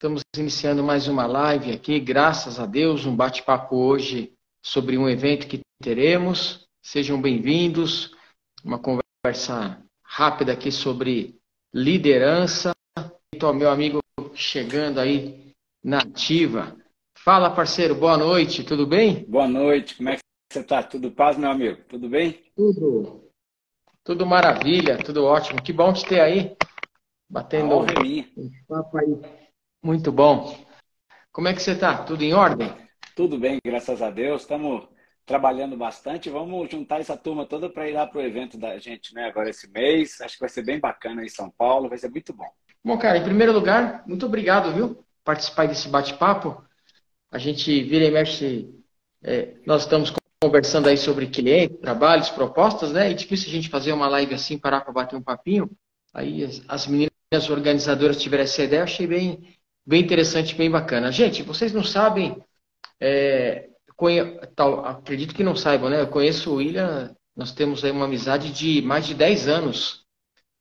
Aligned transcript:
Estamos 0.00 0.22
iniciando 0.34 0.82
mais 0.82 1.08
uma 1.08 1.26
live 1.26 1.72
aqui, 1.72 2.00
graças 2.00 2.58
a 2.58 2.64
Deus, 2.64 3.04
um 3.04 3.14
bate-papo 3.14 3.76
hoje 3.76 4.32
sobre 4.64 4.96
um 4.96 5.06
evento 5.06 5.46
que 5.46 5.60
teremos. 5.78 6.66
Sejam 6.82 7.20
bem-vindos. 7.20 8.10
Uma 8.64 8.78
conversa 8.78 9.78
rápida 10.02 10.54
aqui 10.54 10.72
sobre 10.72 11.38
liderança. 11.70 12.70
Então, 13.34 13.52
meu 13.52 13.68
amigo 13.68 14.00
chegando 14.32 15.00
aí 15.00 15.52
na 15.84 15.98
ativa. 15.98 16.74
Fala, 17.18 17.54
parceiro, 17.54 17.94
boa 17.94 18.16
noite, 18.16 18.64
tudo 18.64 18.86
bem? 18.86 19.26
Boa 19.28 19.46
noite, 19.46 19.98
como 19.98 20.08
é 20.08 20.16
que 20.16 20.22
você 20.50 20.60
está? 20.60 20.82
Tudo 20.82 21.10
paz, 21.10 21.36
meu 21.36 21.50
amigo? 21.50 21.78
Tudo 21.86 22.08
bem? 22.08 22.42
Tudo. 22.56 23.30
Tudo 24.02 24.24
maravilha, 24.24 24.96
tudo 24.96 25.26
ótimo. 25.26 25.60
Que 25.60 25.74
bom 25.74 25.92
te 25.92 26.06
ter 26.06 26.20
aí. 26.20 26.56
Batendo 27.28 27.80
um 27.80 27.86
papo 28.66 28.96
aí 28.96 29.39
muito 29.82 30.12
bom. 30.12 30.56
Como 31.32 31.48
é 31.48 31.54
que 31.54 31.62
você 31.62 31.72
está? 31.72 32.04
Tudo 32.04 32.22
em 32.22 32.34
ordem? 32.34 32.72
Tudo 33.14 33.38
bem, 33.38 33.58
graças 33.64 34.02
a 34.02 34.10
Deus. 34.10 34.42
Estamos 34.42 34.88
trabalhando 35.24 35.76
bastante. 35.76 36.28
Vamos 36.28 36.70
juntar 36.70 37.00
essa 37.00 37.16
turma 37.16 37.46
toda 37.46 37.70
para 37.70 37.88
ir 37.88 37.92
lá 37.92 38.06
para 38.06 38.18
o 38.18 38.22
evento 38.22 38.58
da 38.58 38.78
gente, 38.78 39.14
né? 39.14 39.26
Agora 39.26 39.48
esse 39.48 39.70
mês. 39.70 40.20
Acho 40.20 40.34
que 40.34 40.40
vai 40.40 40.48
ser 40.48 40.62
bem 40.62 40.80
bacana 40.80 41.24
em 41.24 41.28
São 41.28 41.50
Paulo. 41.50 41.88
Vai 41.88 41.98
ser 41.98 42.10
muito 42.10 42.32
bom. 42.32 42.48
Bom, 42.84 42.98
cara, 42.98 43.18
em 43.18 43.24
primeiro 43.24 43.52
lugar, 43.52 44.02
muito 44.06 44.26
obrigado, 44.26 44.72
viu? 44.72 45.04
Participar 45.22 45.68
desse 45.68 45.88
bate-papo. 45.88 46.64
A 47.30 47.38
gente 47.38 47.82
vira 47.84 48.04
e 48.04 48.10
mexe. 48.10 48.74
É, 49.22 49.54
nós 49.66 49.82
estamos 49.82 50.12
conversando 50.42 50.88
aí 50.88 50.96
sobre 50.96 51.26
clientes, 51.26 51.78
trabalhos, 51.78 52.30
propostas, 52.30 52.90
né? 52.90 53.10
É 53.10 53.14
difícil 53.14 53.48
a 53.50 53.52
gente 53.52 53.68
fazer 53.68 53.92
uma 53.92 54.08
live 54.08 54.34
assim, 54.34 54.58
parar 54.58 54.80
para 54.80 54.92
bater 54.92 55.14
um 55.14 55.22
papinho. 55.22 55.70
Aí 56.12 56.42
as, 56.42 56.62
as 56.66 56.86
meninas 56.86 57.50
organizadoras 57.50 58.20
tiveram 58.20 58.44
essa 58.44 58.64
ideia, 58.64 58.82
achei 58.82 59.06
bem 59.06 59.59
bem 59.90 60.02
interessante, 60.02 60.54
bem 60.54 60.70
bacana. 60.70 61.10
Gente, 61.10 61.42
vocês 61.42 61.72
não 61.72 61.82
sabem, 61.82 62.40
é, 63.00 63.68
conhe... 63.96 64.38
Tal, 64.54 64.84
acredito 64.84 65.34
que 65.34 65.42
não 65.42 65.56
saibam, 65.56 65.90
né? 65.90 66.00
Eu 66.00 66.06
conheço 66.06 66.52
o 66.52 66.54
William, 66.54 67.12
nós 67.34 67.50
temos 67.50 67.84
aí 67.84 67.90
uma 67.90 68.04
amizade 68.04 68.52
de 68.52 68.80
mais 68.82 69.04
de 69.04 69.14
10 69.14 69.48
anos. 69.48 70.04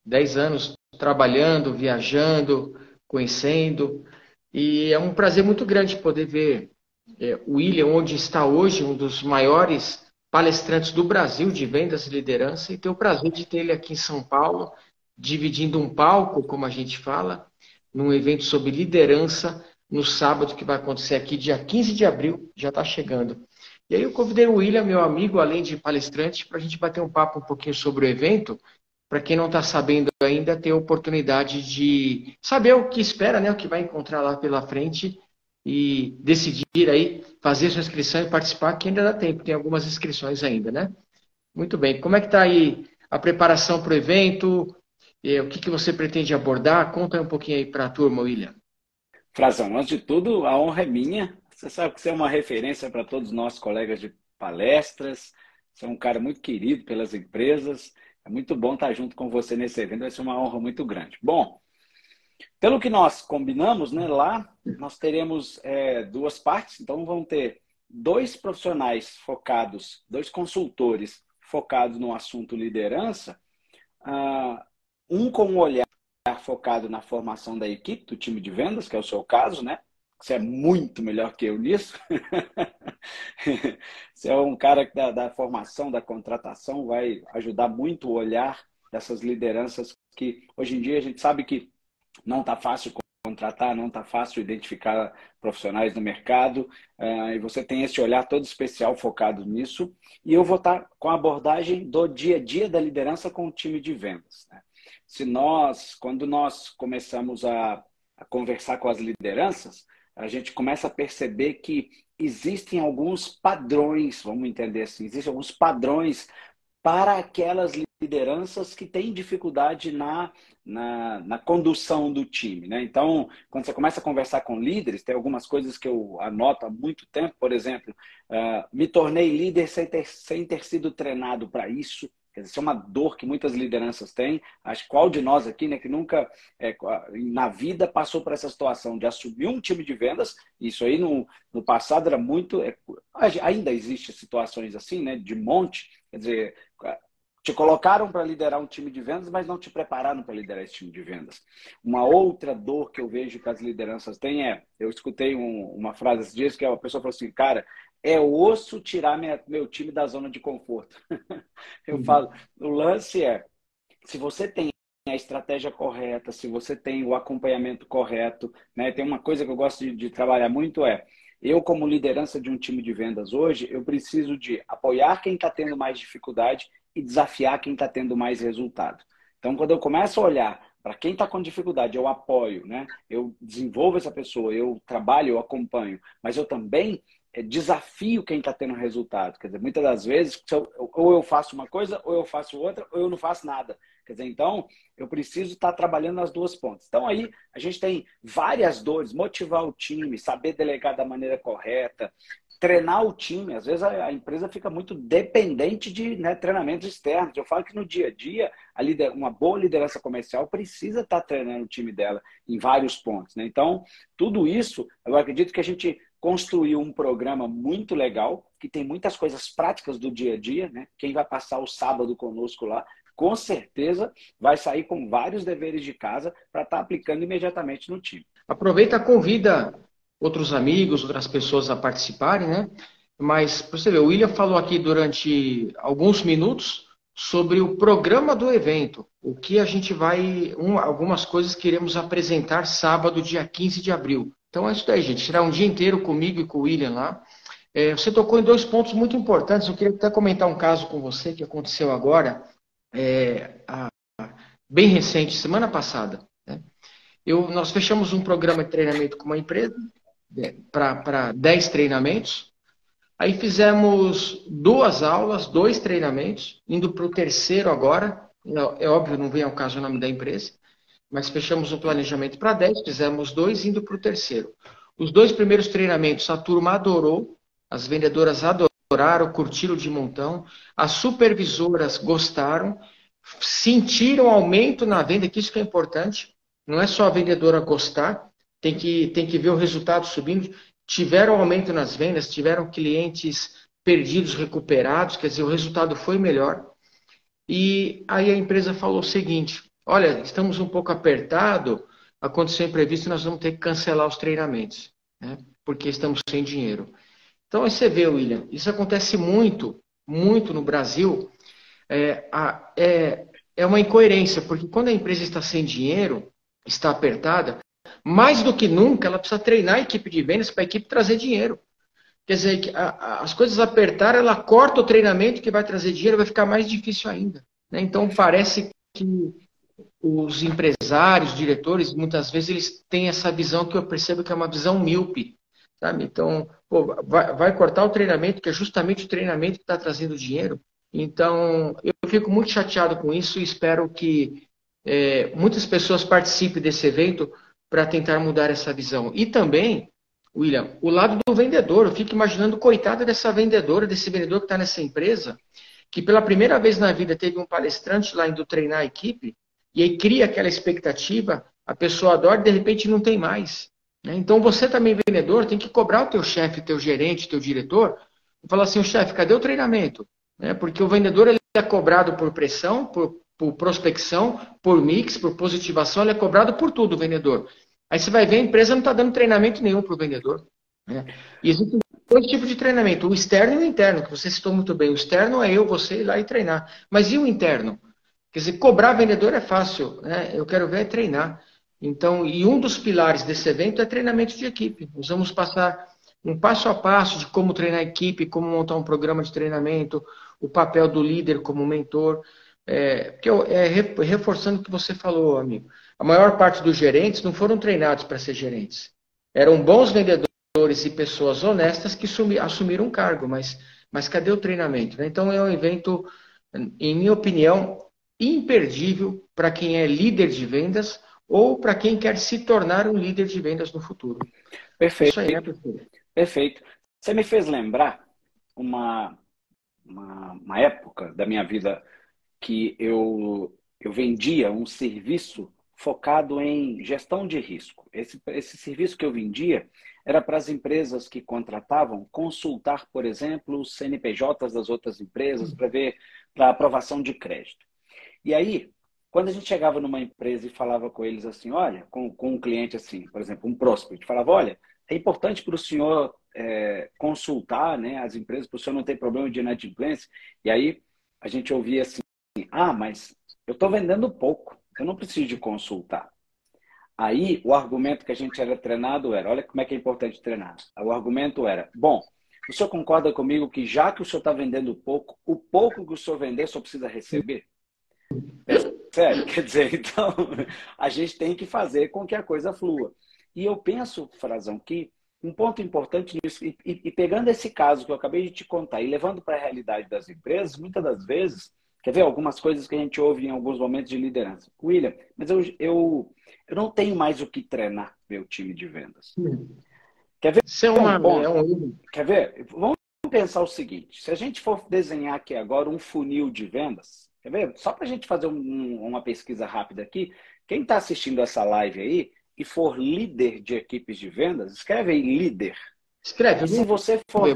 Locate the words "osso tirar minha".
158.20-159.42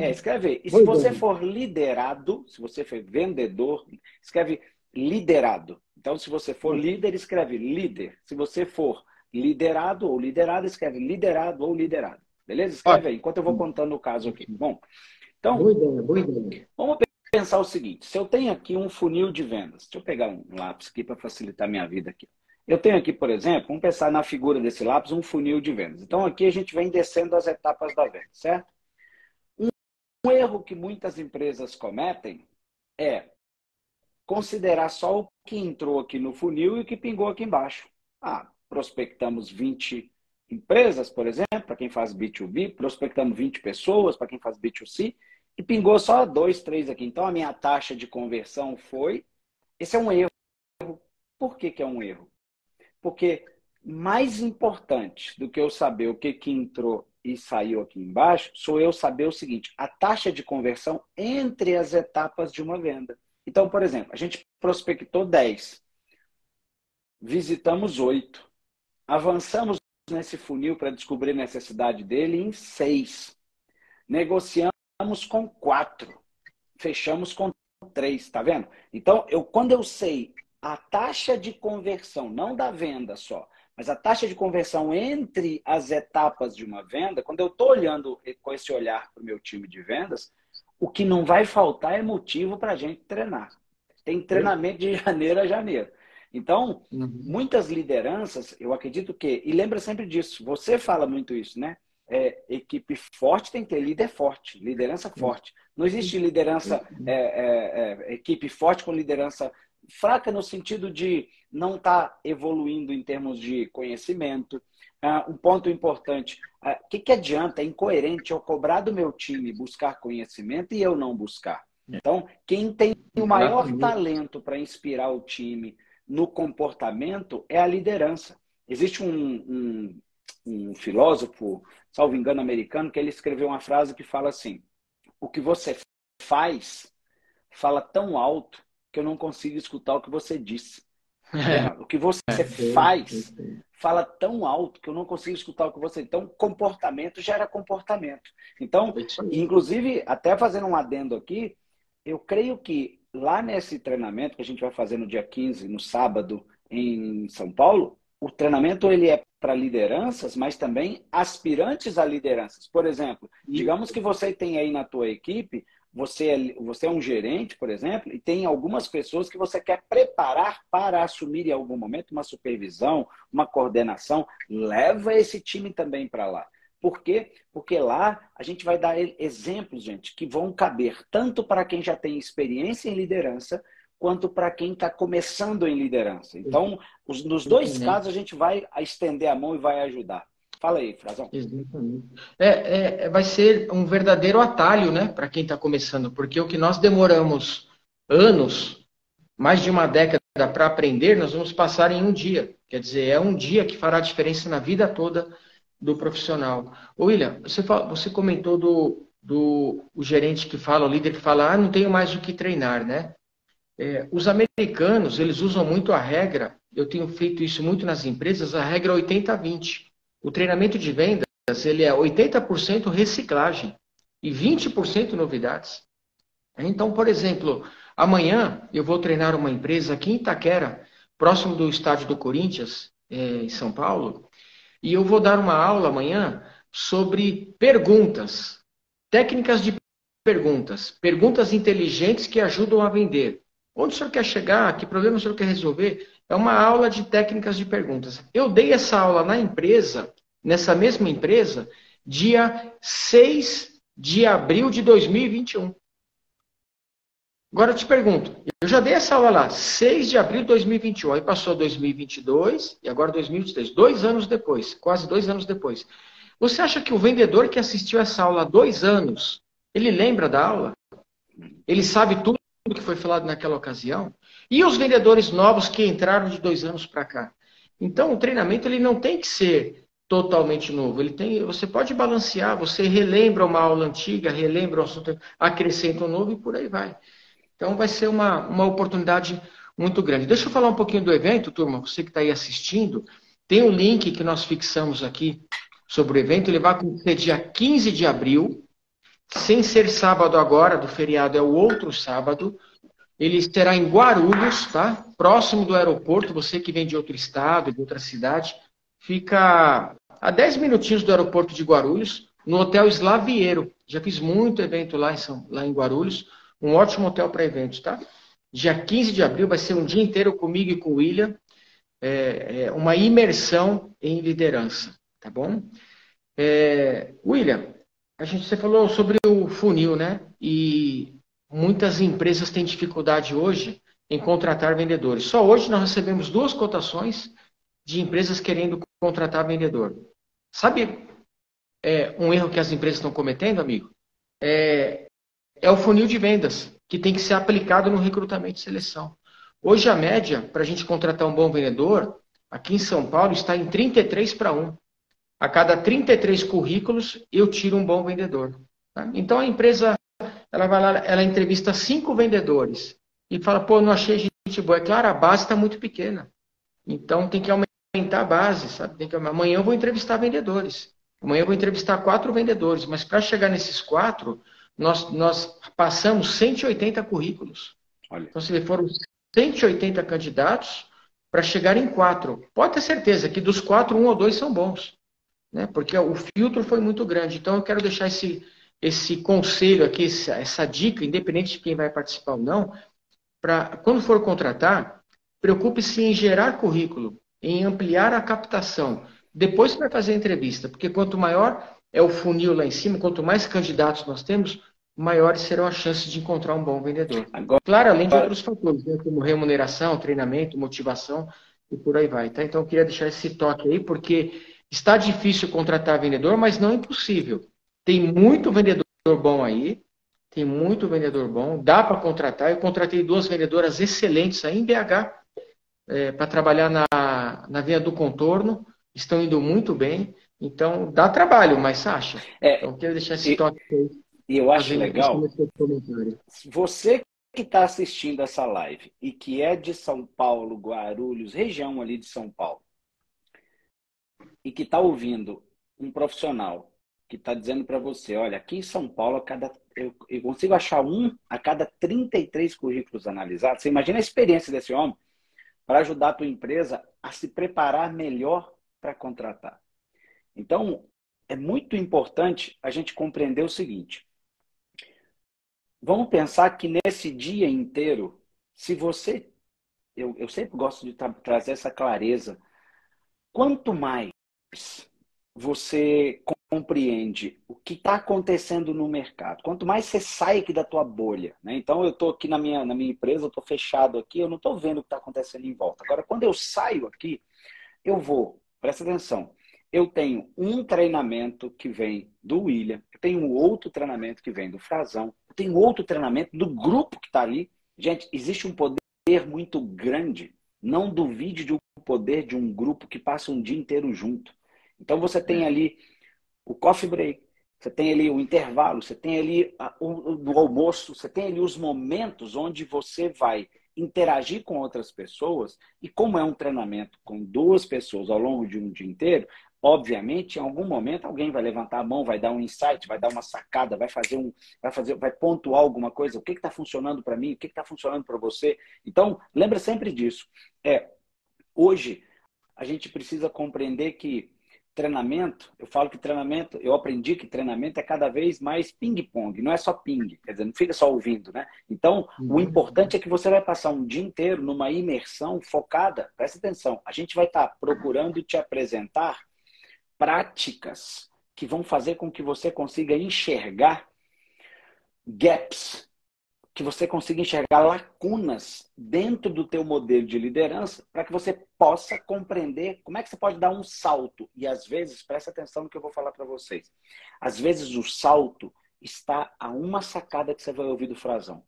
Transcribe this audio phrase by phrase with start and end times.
[0.00, 0.60] é, escreve.
[0.64, 3.86] E se você for liderado, se você for vendedor,
[4.20, 4.60] escreve
[4.94, 5.80] liderado.
[5.96, 8.18] Então, se você for líder, escreve líder.
[8.24, 9.02] Se você for
[9.32, 12.20] liderado ou liderada, escreve liderado ou liderado.
[12.46, 12.76] Beleza?
[12.76, 14.46] Escreve aí, enquanto eu vou contando o caso aqui.
[14.48, 14.80] Bom,
[15.38, 16.68] então, boa ideia, boa ideia.
[16.76, 16.98] vamos
[17.38, 20.44] pensar o seguinte: se eu tenho aqui um funil de vendas, deixa eu pegar um
[20.50, 22.28] lápis aqui para facilitar minha vida aqui.
[22.66, 26.02] Eu tenho aqui, por exemplo, vamos pensar na figura desse lápis, um funil de vendas.
[26.02, 28.66] Então, aqui a gente vem descendo as etapas da venda, certo?
[29.58, 32.46] Um, erro que muitas empresas cometem
[32.98, 33.30] é
[34.26, 37.88] considerar só o que entrou aqui no funil e o que pingou aqui embaixo.
[38.20, 40.12] Ah, prospectamos 20
[40.50, 45.14] empresas, por exemplo, para quem faz B2B, prospectamos 20 pessoas, para quem faz B2C,
[45.58, 47.04] e pingou só dois, três aqui.
[47.04, 49.26] Então a minha taxa de conversão foi.
[49.78, 50.30] Esse é um erro.
[51.36, 52.30] Por que, que é um erro?
[53.00, 53.44] Porque
[53.82, 58.80] mais importante do que eu saber o que, que entrou e saiu aqui embaixo, sou
[58.80, 63.18] eu saber o seguinte: a taxa de conversão entre as etapas de uma venda.
[63.46, 65.82] Então, por exemplo, a gente prospectou 10,
[67.20, 68.48] visitamos 8,
[69.06, 69.78] avançamos
[70.10, 73.36] nesse funil para descobrir a necessidade dele em 6,
[74.08, 74.77] negociamos
[75.28, 76.12] com 4,
[76.76, 77.52] fechamos com
[77.94, 78.66] 3, tá vendo?
[78.92, 83.94] Então, eu, quando eu sei a taxa de conversão, não da venda só, mas a
[83.94, 88.72] taxa de conversão entre as etapas de uma venda, quando eu estou olhando com esse
[88.72, 90.32] olhar para o meu time de vendas,
[90.80, 93.50] o que não vai faltar é motivo para a gente treinar.
[94.04, 95.92] Tem treinamento de janeiro a janeiro.
[96.34, 97.08] Então, uhum.
[97.22, 101.76] muitas lideranças, eu acredito que, e lembra sempre disso, você fala muito isso, né?
[102.10, 105.52] É, equipe forte tem que ter líder forte, liderança forte.
[105.76, 109.52] Não existe liderança, é, é, é, equipe forte com liderança
[109.90, 114.62] fraca no sentido de não estar tá evoluindo em termos de conhecimento.
[115.04, 117.62] Uh, um ponto importante: o uh, que, que adianta?
[117.62, 121.62] É incoerente eu cobrar do meu time buscar conhecimento e eu não buscar.
[121.88, 128.38] Então, quem tem o maior talento para inspirar o time no comportamento é a liderança.
[128.68, 130.00] Existe um, um,
[130.48, 131.62] um filósofo,
[131.92, 134.62] salvo engano, americano, que ele escreveu uma frase que fala assim:
[135.20, 135.76] O que você
[136.20, 136.92] faz
[137.50, 138.62] fala tão alto
[138.92, 140.86] que eu não consigo escutar o que você disse.
[141.30, 141.78] É.
[141.78, 143.34] O que você é, faz
[143.78, 146.00] fala tão alto que eu não consigo escutar o que você.
[146.00, 148.30] Então, comportamento gera comportamento.
[148.58, 148.94] Então,
[149.30, 151.54] inclusive, até fazendo um adendo aqui,
[152.02, 155.78] eu creio que lá nesse treinamento que a gente vai fazer no dia 15, no
[155.78, 162.66] sábado, em São Paulo, o treinamento ele é para lideranças, mas também aspirantes a lideranças.
[162.66, 167.00] Por exemplo, digamos que você tem aí na tua equipe você é, você é um
[167.00, 171.76] gerente, por exemplo, e tem algumas pessoas que você quer preparar para assumir em algum
[171.76, 174.26] momento uma supervisão, uma coordenação.
[174.48, 176.46] Leva esse time também para lá.
[176.80, 177.32] Por quê?
[177.52, 181.96] Porque lá a gente vai dar exemplos, gente, que vão caber tanto para quem já
[181.96, 183.62] tem experiência em liderança,
[183.98, 186.38] quanto para quem está começando em liderança.
[186.38, 190.24] Então, os, nos dois casos, a gente vai estender a mão e vai ajudar.
[190.60, 191.28] Fala aí, Frazão.
[191.32, 192.06] Exatamente.
[192.38, 196.58] É, é, vai ser um verdadeiro atalho, né, para quem está começando, porque o que
[196.58, 197.68] nós demoramos
[198.08, 198.86] anos,
[199.36, 202.54] mais de uma década para aprender, nós vamos passar em um dia.
[202.68, 205.28] Quer dizer, é um dia que fará diferença na vida toda
[205.80, 206.72] do profissional.
[206.96, 211.52] Ô, William, você, você comentou do, do o gerente que fala, o líder que fala,
[211.52, 213.14] ah, não tenho mais o que treinar, né?
[213.78, 218.54] É, os americanos, eles usam muito a regra, eu tenho feito isso muito nas empresas,
[218.54, 219.86] a regra 80-20.
[220.20, 221.24] O treinamento de vendas,
[221.64, 223.76] ele é 80% reciclagem
[224.22, 225.82] e 20% novidades.
[226.58, 227.64] Então, por exemplo,
[227.96, 230.84] amanhã eu vou treinar uma empresa aqui em Itaquera,
[231.16, 234.28] próximo do estádio do Corinthians, é, em São Paulo,
[234.82, 236.42] e eu vou dar uma aula amanhã
[236.72, 238.60] sobre perguntas,
[239.10, 239.74] técnicas de
[240.24, 243.42] perguntas, perguntas inteligentes que ajudam a vender.
[243.80, 244.76] Onde o senhor quer chegar?
[244.76, 246.08] Que problema o senhor quer resolver?
[246.28, 248.20] É uma aula de técnicas de perguntas.
[248.34, 251.70] Eu dei essa aula na empresa, nessa mesma empresa,
[252.04, 255.72] dia 6 de abril de 2021.
[257.52, 261.12] Agora eu te pergunto, eu já dei essa aula lá, 6 de abril de 2021,
[261.14, 265.86] aí passou 2022 e agora 2023, dois anos depois, quase dois anos depois.
[266.40, 269.40] Você acha que o vendedor que assistiu essa aula há dois anos,
[269.72, 270.72] ele lembra da aula?
[271.66, 272.37] Ele sabe tudo
[272.74, 274.12] que foi falado naquela ocasião?
[274.50, 277.32] E os vendedores novos que entraram de dois anos para cá?
[277.80, 281.00] Então, o treinamento ele não tem que ser totalmente novo.
[281.00, 286.08] Ele tem, você pode balancear, você relembra uma aula antiga, relembra um assunto, acrescenta um
[286.08, 286.96] novo e por aí vai.
[287.54, 289.40] Então vai ser uma, uma oportunidade
[289.76, 290.26] muito grande.
[290.26, 291.80] Deixa eu falar um pouquinho do evento, turma.
[291.80, 293.04] Você que está aí assistindo,
[293.46, 295.40] tem um link que nós fixamos aqui
[295.86, 296.48] sobre o evento.
[296.48, 298.64] Ele vai acontecer dia 15 de abril,
[299.30, 302.58] sem ser sábado agora, do feriado, é o outro sábado.
[303.18, 305.04] Ele será em Guarulhos, tá?
[305.16, 306.32] Próximo do aeroporto.
[306.32, 308.54] Você que vem de outro estado, de outra cidade,
[309.00, 313.72] fica a 10 minutinhos do aeroporto de Guarulhos, no Hotel Slaviero.
[313.86, 316.26] Já fiz muito evento lá em, São, lá em Guarulhos.
[316.60, 318.00] Um ótimo hotel para eventos, tá?
[318.52, 321.36] Dia 15 de abril vai ser um dia inteiro comigo e com o William.
[322.00, 325.62] É, é uma imersão em liderança, tá bom?
[326.36, 327.74] É, William,
[328.18, 330.20] a gente você falou sobre o funil, né?
[330.40, 331.14] E
[331.48, 335.24] muitas empresas têm dificuldade hoje em contratar vendedores.
[335.24, 337.32] Só hoje nós recebemos duas cotações
[337.86, 339.96] de empresas querendo contratar vendedor.
[340.52, 341.06] Sabe
[341.82, 343.90] é, um erro que as empresas estão cometendo, amigo?
[344.42, 345.06] É,
[345.60, 349.16] é o funil de vendas, que tem que ser aplicado no recrutamento e seleção.
[349.62, 352.20] Hoje a média para a gente contratar um bom vendedor,
[352.50, 354.76] aqui em São Paulo, está em 33 para 1.
[355.40, 358.60] A cada 33 currículos, eu tiro um bom vendedor.
[358.92, 359.10] Tá?
[359.14, 359.94] Então a empresa,
[360.50, 362.98] ela vai lá, ela entrevista cinco vendedores
[363.30, 364.78] e fala, pô, não achei gente boa.
[364.78, 366.30] É claro, a base está muito pequena.
[366.86, 368.96] Então tem que aumentar a base, sabe?
[368.96, 369.14] Tem que...
[369.14, 370.92] Amanhã eu vou entrevistar vendedores.
[371.22, 374.40] Amanhã eu vou entrevistar quatro vendedores, mas para chegar nesses quatro,
[374.76, 377.76] nós, nós passamos 180 currículos.
[378.10, 378.24] Olha.
[378.24, 378.86] Então, se foram
[379.34, 380.86] 180 candidatos
[381.30, 382.42] para chegar em quatro.
[382.54, 384.97] Pode ter certeza que dos quatro, um ou dois são bons.
[385.52, 385.66] Né?
[385.66, 387.38] Porque o filtro foi muito grande.
[387.38, 388.44] Então, eu quero deixar esse,
[388.80, 392.72] esse conselho aqui, essa dica, independente de quem vai participar ou não,
[393.40, 395.02] para quando for contratar,
[395.40, 399.06] preocupe-se em gerar currículo, em ampliar a captação.
[399.32, 402.98] Depois você vai fazer a entrevista, porque quanto maior é o funil lá em cima,
[402.98, 404.60] quanto mais candidatos nós temos,
[404.96, 407.26] maiores serão as chances de encontrar um bom vendedor.
[407.32, 411.28] Agora, claro, além de outros fatores, né, como remuneração, treinamento, motivação
[411.70, 412.30] e por aí vai.
[412.30, 412.42] Tá?
[412.42, 416.74] Então, eu queria deixar esse toque aí, porque está difícil contratar vendedor, mas não é
[416.74, 417.40] impossível.
[417.84, 419.82] Tem muito vendedor bom aí,
[420.30, 422.50] tem muito vendedor bom, dá para contratar.
[422.50, 425.12] Eu contratei duas vendedoras excelentes aí em BH
[425.88, 426.86] é, para trabalhar na,
[427.48, 430.14] na via do contorno, estão indo muito bem.
[430.40, 432.22] Então, dá trabalho, mas acha?
[432.40, 433.90] É, então, quero deixar esse toque aí.
[434.28, 435.22] E eu acho legal.
[436.46, 437.02] Você
[437.34, 442.06] que está assistindo essa live e que é de São Paulo, Guarulhos, região ali de
[442.06, 442.60] São Paulo,
[444.44, 445.42] e que está ouvindo
[445.78, 446.72] um profissional
[447.08, 450.84] que está dizendo para você, olha, aqui em São Paulo, cada, eu, eu, consigo achar
[450.84, 453.62] um a cada 33 currículos analisados.
[453.62, 454.96] Você imagina a experiência desse homem
[455.66, 459.60] para ajudar a tua empresa a se preparar melhor para contratar.
[460.36, 460.84] Então,
[461.28, 464.06] é muito importante a gente compreender o seguinte.
[465.80, 468.20] Vamos pensar que nesse dia inteiro,
[468.54, 469.30] se você.
[469.96, 472.40] Eu, eu sempre gosto de tra trazer essa clareza.
[473.32, 474.10] Quanto mais
[475.34, 480.82] você compreende o que está acontecendo no mercado, quanto mais você sai aqui da tua
[480.82, 481.54] bolha, né?
[481.54, 484.36] Então eu estou aqui na minha, na minha empresa, eu estou fechado aqui, eu não
[484.36, 485.84] estou vendo o que está acontecendo em volta.
[485.84, 487.22] Agora, quando eu saio aqui,
[487.84, 489.34] eu vou, presta atenção,
[489.70, 494.58] eu tenho um treinamento que vem do William, eu tenho outro treinamento que vem do
[494.58, 497.50] Frazão, eu tenho outro treinamento do grupo que está ali.
[497.76, 500.34] Gente, existe um poder muito grande.
[500.60, 504.34] Não duvide do poder de um grupo que passa um dia inteiro junto.
[504.78, 505.78] Então você tem ali
[506.44, 507.22] o coffee break,
[507.58, 511.56] você tem ali o intervalo, você tem ali o, o almoço, você tem ali os
[511.56, 517.64] momentos onde você vai interagir com outras pessoas, e como é um treinamento com duas
[517.64, 519.28] pessoas ao longo de um dia inteiro,
[519.60, 523.10] Obviamente, em algum momento alguém vai levantar a mão, vai dar um insight, vai dar
[523.10, 526.18] uma sacada, vai fazer um, vai fazer, vai pontuar alguma coisa.
[526.18, 527.32] O que está funcionando para mim?
[527.32, 528.56] O que está funcionando para você?
[528.86, 530.28] Então, lembra sempre disso.
[530.62, 530.88] É
[531.58, 532.04] hoje
[532.56, 534.30] a gente precisa compreender que
[534.74, 539.50] treinamento, eu falo que treinamento, eu aprendi que treinamento é cada vez mais ping-pong, não
[539.50, 541.48] é só ping, quer dizer, não fica só ouvindo, né?
[541.68, 542.40] Então, o uhum.
[542.40, 546.92] importante é que você vai passar um dia inteiro numa imersão focada, presta atenção, a
[546.92, 549.18] gente vai estar tá procurando te apresentar
[549.98, 553.84] práticas que vão fazer com que você consiga enxergar
[555.04, 555.87] gaps,
[556.58, 561.96] que você consiga enxergar lacunas dentro do teu modelo de liderança para que você possa
[561.96, 564.28] compreender como é que você pode dar um salto.
[564.34, 566.68] E às vezes, presta atenção no que eu vou falar para vocês.
[567.20, 571.44] Às vezes o salto está a uma sacada que você vai ouvir do frasão.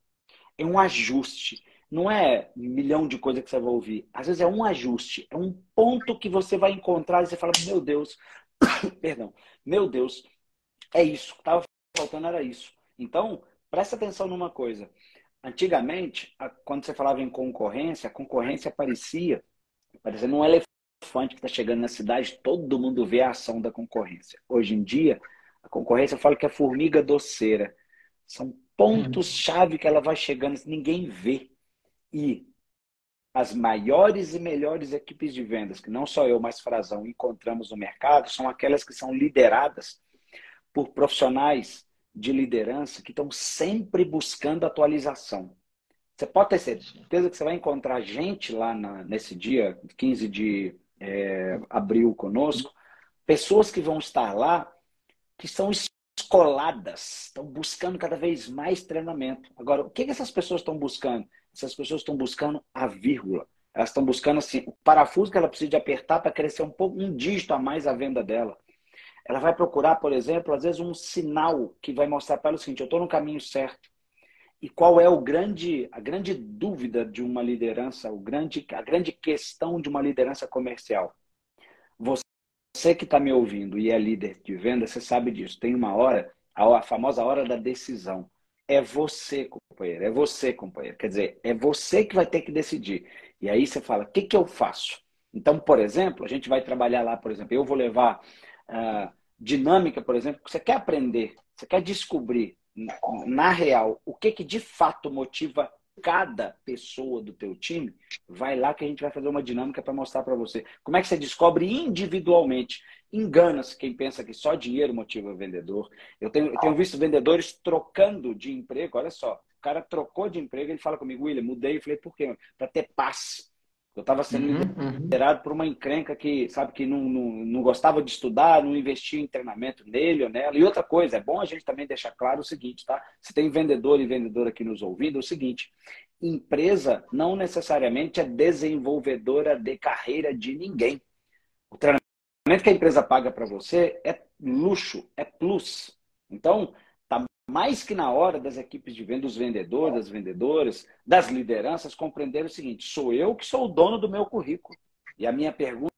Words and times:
É 0.57 0.65
um 0.65 0.79
ajuste. 0.79 1.61
Não 1.91 2.09
é 2.09 2.53
um 2.57 2.69
milhão 2.69 3.09
de 3.09 3.19
coisas 3.19 3.43
que 3.43 3.51
você 3.51 3.59
vai 3.59 3.73
ouvir. 3.73 4.09
Às 4.15 4.29
vezes 4.29 4.41
é 4.41 4.47
um 4.47 4.63
ajuste. 4.63 5.27
É 5.29 5.37
um 5.37 5.61
ponto 5.75 6.17
que 6.21 6.29
você 6.29 6.57
vai 6.57 6.71
encontrar 6.71 7.25
e 7.25 7.27
você 7.27 7.37
fala, 7.37 7.53
meu 7.67 7.81
Deus, 7.81 8.17
Perdão. 9.01 9.35
Meu 9.67 9.89
Deus, 9.89 10.23
é 10.95 11.03
isso. 11.03 11.35
Estava 11.37 11.65
faltando 11.97 12.29
era 12.29 12.43
isso. 12.45 12.73
Então, 12.97 13.43
presta 13.71 13.97
atenção 13.97 14.27
numa 14.27 14.51
coisa. 14.51 14.91
Antigamente, 15.43 16.37
quando 16.65 16.85
você 16.85 16.93
falava 16.93 17.21
em 17.23 17.31
concorrência, 17.31 18.09
a 18.09 18.13
concorrência 18.13 18.69
aparecia 18.69 19.43
parecendo 20.03 20.37
um 20.37 20.45
elefante 20.45 20.67
que 21.31 21.35
está 21.37 21.49
chegando 21.49 21.81
na 21.81 21.89
cidade, 21.89 22.39
todo 22.43 22.79
mundo 22.79 23.07
vê 23.07 23.23
a 23.23 23.31
ação 23.31 23.61
da 23.61 23.73
concorrência. 23.73 24.41
Hoje 24.49 24.75
em 24.75 24.83
dia, 24.83 25.21
a 25.63 25.69
concorrência 25.69 26.15
eu 26.15 26.19
falo 26.19 26.37
que 26.37 26.47
é 26.47 26.49
formiga 26.49 27.03
doceira. 27.03 27.75
São 28.27 28.55
pontos-chave 28.77 29.79
que 29.79 29.87
ela 29.87 30.01
vai 30.01 30.15
chegando, 30.15 30.61
ninguém 30.67 31.09
vê. 31.09 31.51
E 32.13 32.47
as 33.33 33.55
maiores 33.55 34.35
e 34.35 34.39
melhores 34.39 34.93
equipes 34.93 35.33
de 35.33 35.43
vendas, 35.43 35.81
que 35.81 35.91
não 35.91 36.07
só 36.07 36.27
eu, 36.29 36.39
mas 36.39 36.61
Frazão, 36.61 37.07
encontramos 37.07 37.71
no 37.71 37.77
mercado, 37.77 38.31
são 38.31 38.49
aquelas 38.49 38.85
que 38.85 38.93
são 38.93 39.13
lideradas 39.15 40.01
por 40.73 40.91
profissionais 40.91 41.87
de 42.15 42.33
liderança 42.33 43.03
que 43.03 43.13
estão 43.13 43.31
sempre 43.31 44.05
buscando 44.05 44.65
atualização. 44.65 45.57
Você 46.17 46.27
pode 46.27 46.51
ter 46.51 46.59
certeza 46.59 47.31
que 47.31 47.37
você 47.37 47.45
vai 47.45 47.55
encontrar 47.55 48.01
gente 48.03 48.53
lá 48.53 48.75
na, 48.75 49.03
nesse 49.05 49.35
dia, 49.35 49.79
15 49.97 50.29
de 50.29 50.77
é, 50.99 51.59
abril 51.71 52.15
conosco, 52.15 52.73
pessoas 53.25 53.71
que 53.71 53.81
vão 53.81 53.99
estar 53.99 54.35
lá 54.35 54.71
que 55.39 55.49
são 55.49 55.71
escoladas, 55.71 57.27
estão 57.29 57.45
buscando 57.45 57.99
cada 57.99 58.17
vez 58.17 58.49
mais 58.49 58.83
treinamento. 58.83 59.51
Agora, 59.57 59.83
o 59.83 59.91
que, 59.91 60.05
que 60.05 60.11
essas 60.11 60.31
pessoas 60.31 60.61
estão 60.61 60.77
buscando? 60.77 61.27
Essas 61.55 61.75
pessoas 61.75 62.03
estão 62.03 62.17
buscando 62.17 62.63
a 62.75 62.87
vírgula. 62.87 63.47
Elas 63.73 63.89
estão 63.89 64.05
buscando 64.05 64.39
assim, 64.39 64.63
o 64.67 64.73
parafuso 64.85 65.31
que 65.31 65.39
ela 65.39 65.49
precisa 65.49 65.71
de 65.71 65.77
apertar 65.77 66.21
para 66.21 66.33
crescer 66.33 66.63
um 66.63 66.71
pouco, 66.71 67.01
um 67.01 67.17
dígito 67.17 67.55
a 67.55 67.59
mais 67.59 67.87
a 67.87 67.95
venda 67.95 68.23
dela. 68.23 68.59
Ela 69.31 69.39
vai 69.39 69.55
procurar, 69.55 69.95
por 69.97 70.13
exemplo, 70.13 70.53
às 70.53 70.65
vezes 70.65 70.81
um 70.81 70.93
sinal 70.93 71.73
que 71.81 71.93
vai 71.93 72.09
mostrar 72.09 72.37
para 72.39 72.49
ela 72.51 72.57
o 72.57 72.59
seguinte: 72.59 72.81
eu 72.81 72.87
estou 72.87 72.99
no 72.99 73.07
caminho 73.07 73.41
certo. 73.41 73.89
E 74.61 74.69
qual 74.69 75.01
é 75.01 75.09
o 75.09 75.21
grande, 75.21 75.89
a 75.93 76.01
grande 76.01 76.35
dúvida 76.35 77.05
de 77.05 77.23
uma 77.23 77.41
liderança, 77.41 78.11
o 78.11 78.19
grande, 78.19 78.67
a 78.73 78.83
grande 78.83 79.13
questão 79.13 79.81
de 79.81 79.89
uma 79.89 80.03
liderança 80.03 80.49
comercial? 80.49 81.15
Você 81.97 82.93
que 82.97 83.05
está 83.05 83.21
me 83.21 83.33
ouvindo 83.33 83.79
e 83.79 83.89
é 83.93 83.99
líder 83.99 84.41
de 84.43 84.57
venda, 84.57 84.85
você 84.85 85.01
sabe 85.01 85.31
disso. 85.31 85.61
Tem 85.61 85.77
uma 85.77 85.95
hora, 85.95 86.33
a 86.53 86.83
famosa 86.83 87.25
hora 87.25 87.45
da 87.45 87.57
decisão. 87.57 88.29
É 88.67 88.83
você, 88.83 89.49
companheiro. 89.49 90.05
É 90.05 90.11
você, 90.11 90.53
companheiro. 90.53 90.97
Quer 90.99 91.09
dizer, 91.09 91.41
é 91.45 91.55
você 91.55 92.05
que 92.05 92.17
vai 92.17 92.27
ter 92.27 92.43
que 92.43 92.51
decidir. 92.51 93.09
E 93.41 93.49
aí 93.49 93.65
você 93.65 93.81
fala, 93.81 94.03
o 94.03 94.09
que, 94.09 94.23
que 94.23 94.37
eu 94.37 94.45
faço? 94.45 95.01
Então, 95.33 95.61
por 95.61 95.79
exemplo, 95.79 96.25
a 96.25 96.29
gente 96.29 96.49
vai 96.49 96.63
trabalhar 96.63 97.03
lá, 97.03 97.17
por 97.17 97.31
exemplo, 97.31 97.55
eu 97.55 97.65
vou 97.65 97.77
levar 97.77 98.21
uh, 98.69 99.20
dinâmica, 99.41 100.03
por 100.03 100.15
exemplo, 100.15 100.41
você 100.47 100.61
quer 100.61 100.75
aprender, 100.75 101.35
você 101.57 101.67
quer 101.67 101.81
descobrir 101.81 102.57
na 103.27 103.51
real 103.51 104.01
o 104.05 104.15
que, 104.15 104.31
que 104.33 104.45
de 104.45 104.61
fato 104.61 105.11
motiva 105.11 105.71
cada 106.03 106.57
pessoa 106.65 107.23
do 107.23 107.33
teu 107.33 107.55
time, 107.55 107.95
vai 108.29 108.59
lá 108.59 108.73
que 108.73 108.85
a 108.85 108.89
gente 108.89 109.03
vai 109.03 109.11
fazer 109.11 109.29
uma 109.29 109.43
dinâmica 109.43 109.83
para 109.83 109.93
mostrar 109.93 110.23
para 110.23 110.35
você. 110.35 110.65
Como 110.83 110.97
é 110.97 111.03
que 111.03 111.09
você 111.09 111.17
descobre 111.17 111.71
individualmente? 111.71 112.83
Engana-se 113.13 113.77
quem 113.77 113.93
pensa 113.93 114.25
que 114.25 114.33
só 114.33 114.55
dinheiro 114.55 114.95
motiva 114.95 115.31
o 115.31 115.37
vendedor. 115.37 115.91
Eu 116.21 116.31
tenho, 116.31 116.47
eu 116.55 116.59
tenho 116.59 116.75
visto 116.75 116.97
vendedores 116.97 117.53
trocando 117.53 118.35
de 118.35 118.53
emprego. 118.53 118.99
Olha 118.99 119.11
só, 119.11 119.35
o 119.35 119.61
cara 119.61 119.83
trocou 119.83 120.29
de 120.29 120.39
emprego, 120.39 120.71
ele 120.71 120.79
fala 120.79 120.97
comigo, 120.97 121.25
William, 121.25 121.43
mudei. 121.43 121.77
Eu 121.77 121.83
falei, 121.83 121.99
por 121.99 122.15
quê? 122.15 122.37
Para 122.57 122.69
ter 122.69 122.89
paz. 122.95 123.50
Eu 124.01 124.03
estava 124.03 124.25
sendo 124.25 124.47
uhum, 124.47 124.91
liderado 124.99 125.43
por 125.43 125.53
uma 125.53 125.67
encrenca 125.67 126.17
que, 126.17 126.49
sabe, 126.49 126.73
que 126.73 126.87
não, 126.87 126.99
não, 126.99 127.31
não 127.45 127.63
gostava 127.63 128.03
de 128.03 128.11
estudar, 128.11 128.65
não 128.65 128.75
investia 128.75 129.21
em 129.21 129.27
treinamento 129.27 129.85
nele 129.87 130.25
ou 130.25 130.31
nela. 130.31 130.57
E 130.57 130.65
outra 130.65 130.83
coisa, 130.83 131.19
é 131.19 131.23
bom 131.23 131.41
a 131.41 131.45
gente 131.45 131.65
também 131.65 131.87
deixar 131.87 132.11
claro 132.13 132.41
o 132.41 132.45
seguinte, 132.45 132.87
tá? 132.87 133.03
Se 133.21 133.35
tem 133.35 133.51
vendedor 133.51 134.01
e 134.01 134.07
vendedora 134.07 134.49
aqui 134.49 134.65
nos 134.65 134.81
ouvindo, 134.81 135.17
é 135.17 135.21
o 135.21 135.23
seguinte: 135.23 135.71
empresa 136.21 137.05
não 137.13 137.37
necessariamente 137.37 138.21
é 138.21 138.25
desenvolvedora 138.25 139.59
de 139.59 139.77
carreira 139.77 140.35
de 140.35 140.57
ninguém. 140.57 141.01
O 141.71 141.77
treinamento 141.77 142.01
que 142.65 142.71
a 142.71 142.73
empresa 142.73 143.03
paga 143.03 143.31
para 143.31 143.45
você 143.45 144.01
é 144.05 144.23
luxo, 144.41 145.09
é 145.17 145.25
plus. 145.25 145.97
Então, 146.31 146.75
mais 147.51 147.83
que 147.83 147.95
na 147.95 148.13
hora 148.13 148.39
das 148.39 148.57
equipes 148.57 148.95
de 148.95 149.05
venda, 149.05 149.23
dos 149.23 149.37
vendedores, 149.37 149.97
das 149.97 150.09
vendedoras, 150.09 150.87
das 151.05 151.29
lideranças, 151.29 151.95
compreender 151.95 152.45
o 152.45 152.49
seguinte: 152.49 152.87
sou 152.87 153.13
eu 153.13 153.35
que 153.35 153.45
sou 153.45 153.65
o 153.65 153.69
dono 153.69 153.99
do 153.99 154.09
meu 154.09 154.25
currículo. 154.25 154.79
E 155.19 155.27
a 155.27 155.33
minha 155.33 155.53
pergunta 155.53 155.91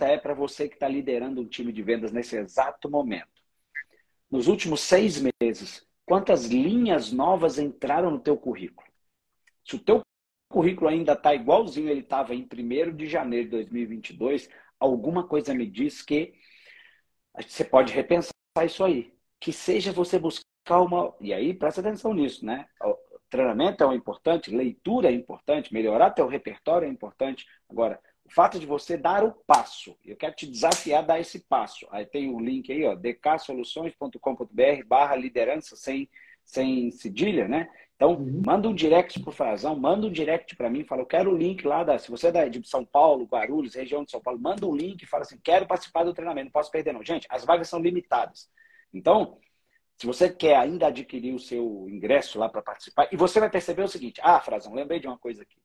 é 0.00 0.16
para 0.16 0.32
você 0.32 0.68
que 0.68 0.74
está 0.74 0.88
liderando 0.88 1.40
um 1.40 1.48
time 1.48 1.72
de 1.72 1.82
vendas 1.82 2.12
nesse 2.12 2.36
exato 2.36 2.88
momento. 2.88 3.28
Nos 4.30 4.46
últimos 4.46 4.80
seis 4.80 5.20
meses, 5.40 5.86
quantas 6.06 6.46
linhas 6.46 7.12
novas 7.12 7.58
entraram 7.58 8.10
no 8.10 8.20
teu 8.20 8.36
currículo? 8.36 8.88
Se 9.64 9.76
o 9.76 9.78
teu 9.78 10.00
currículo 10.48 10.88
ainda 10.88 11.12
está 11.14 11.34
igualzinho 11.34 11.88
ele 11.88 12.00
estava 12.00 12.34
em 12.34 12.48
1 12.50 12.94
de 12.94 13.06
janeiro 13.06 13.46
de 13.46 13.50
2022, 13.50 14.48
alguma 14.78 15.26
coisa 15.26 15.52
me 15.52 15.66
diz 15.66 16.00
que 16.00 16.34
você 17.34 17.64
pode 17.64 17.92
repensar 17.92 18.32
isso 18.64 18.84
aí. 18.84 19.12
Que 19.40 19.52
seja 19.52 19.92
você 19.92 20.18
buscar 20.18 20.41
calma. 20.64 21.14
E 21.20 21.32
aí, 21.32 21.54
presta 21.54 21.80
atenção 21.80 22.14
nisso, 22.14 22.44
né? 22.44 22.66
O 22.82 22.96
treinamento 23.30 23.84
é 23.84 23.94
importante, 23.94 24.54
leitura 24.54 25.08
é 25.08 25.12
importante, 25.12 25.72
melhorar 25.72 26.10
teu 26.10 26.26
repertório 26.26 26.86
é 26.86 26.90
importante. 26.90 27.46
Agora, 27.68 27.98
o 28.24 28.30
fato 28.30 28.58
de 28.58 28.66
você 28.66 28.96
dar 28.96 29.24
o 29.24 29.32
passo, 29.46 29.96
eu 30.04 30.16
quero 30.16 30.34
te 30.34 30.46
desafiar 30.46 31.02
a 31.02 31.06
dar 31.06 31.20
esse 31.20 31.40
passo. 31.40 31.86
Aí 31.90 32.06
tem 32.06 32.32
o 32.34 32.40
link 32.40 32.70
aí, 32.72 32.84
ó, 32.84 32.94
dksoluções.com.br 32.94 34.86
barra 34.86 35.16
liderança 35.16 35.76
sem, 35.76 36.08
sem 36.44 36.90
cedilha, 36.90 37.48
né? 37.48 37.68
Então, 38.02 38.14
uhum. 38.14 38.42
manda 38.44 38.68
um 38.68 38.74
direct 38.74 39.20
pro 39.20 39.30
Frazão, 39.30 39.76
manda 39.76 40.06
um 40.08 40.10
direct 40.10 40.56
para 40.56 40.68
mim, 40.68 40.84
fala, 40.84 41.02
eu 41.02 41.06
quero 41.06 41.32
o 41.32 41.36
link 41.36 41.64
lá, 41.64 41.84
da, 41.84 41.98
se 41.98 42.10
você 42.10 42.28
é 42.28 42.48
de 42.48 42.66
São 42.68 42.84
Paulo, 42.84 43.26
Guarulhos, 43.26 43.76
região 43.76 44.04
de 44.04 44.10
São 44.10 44.20
Paulo, 44.20 44.40
manda 44.40 44.66
um 44.66 44.74
link 44.74 45.02
e 45.02 45.06
fala 45.06 45.22
assim, 45.22 45.38
quero 45.42 45.66
participar 45.66 46.02
do 46.02 46.12
treinamento, 46.12 46.46
não 46.46 46.52
posso 46.52 46.70
perder 46.70 46.92
não. 46.92 47.04
Gente, 47.04 47.26
as 47.30 47.44
vagas 47.44 47.68
são 47.68 47.80
limitadas. 47.80 48.50
Então, 48.92 49.38
se 49.98 50.06
você 50.06 50.28
quer 50.28 50.56
ainda 50.56 50.88
adquirir 50.88 51.34
o 51.34 51.38
seu 51.38 51.86
ingresso 51.88 52.38
lá 52.38 52.48
para 52.48 52.62
participar, 52.62 53.08
e 53.12 53.16
você 53.16 53.38
vai 53.40 53.50
perceber 53.50 53.82
o 53.82 53.88
seguinte: 53.88 54.20
ah, 54.22 54.40
Frazão, 54.40 54.74
lembrei 54.74 54.98
de 54.98 55.06
uma 55.06 55.18
coisa 55.18 55.42
aqui. 55.42 55.56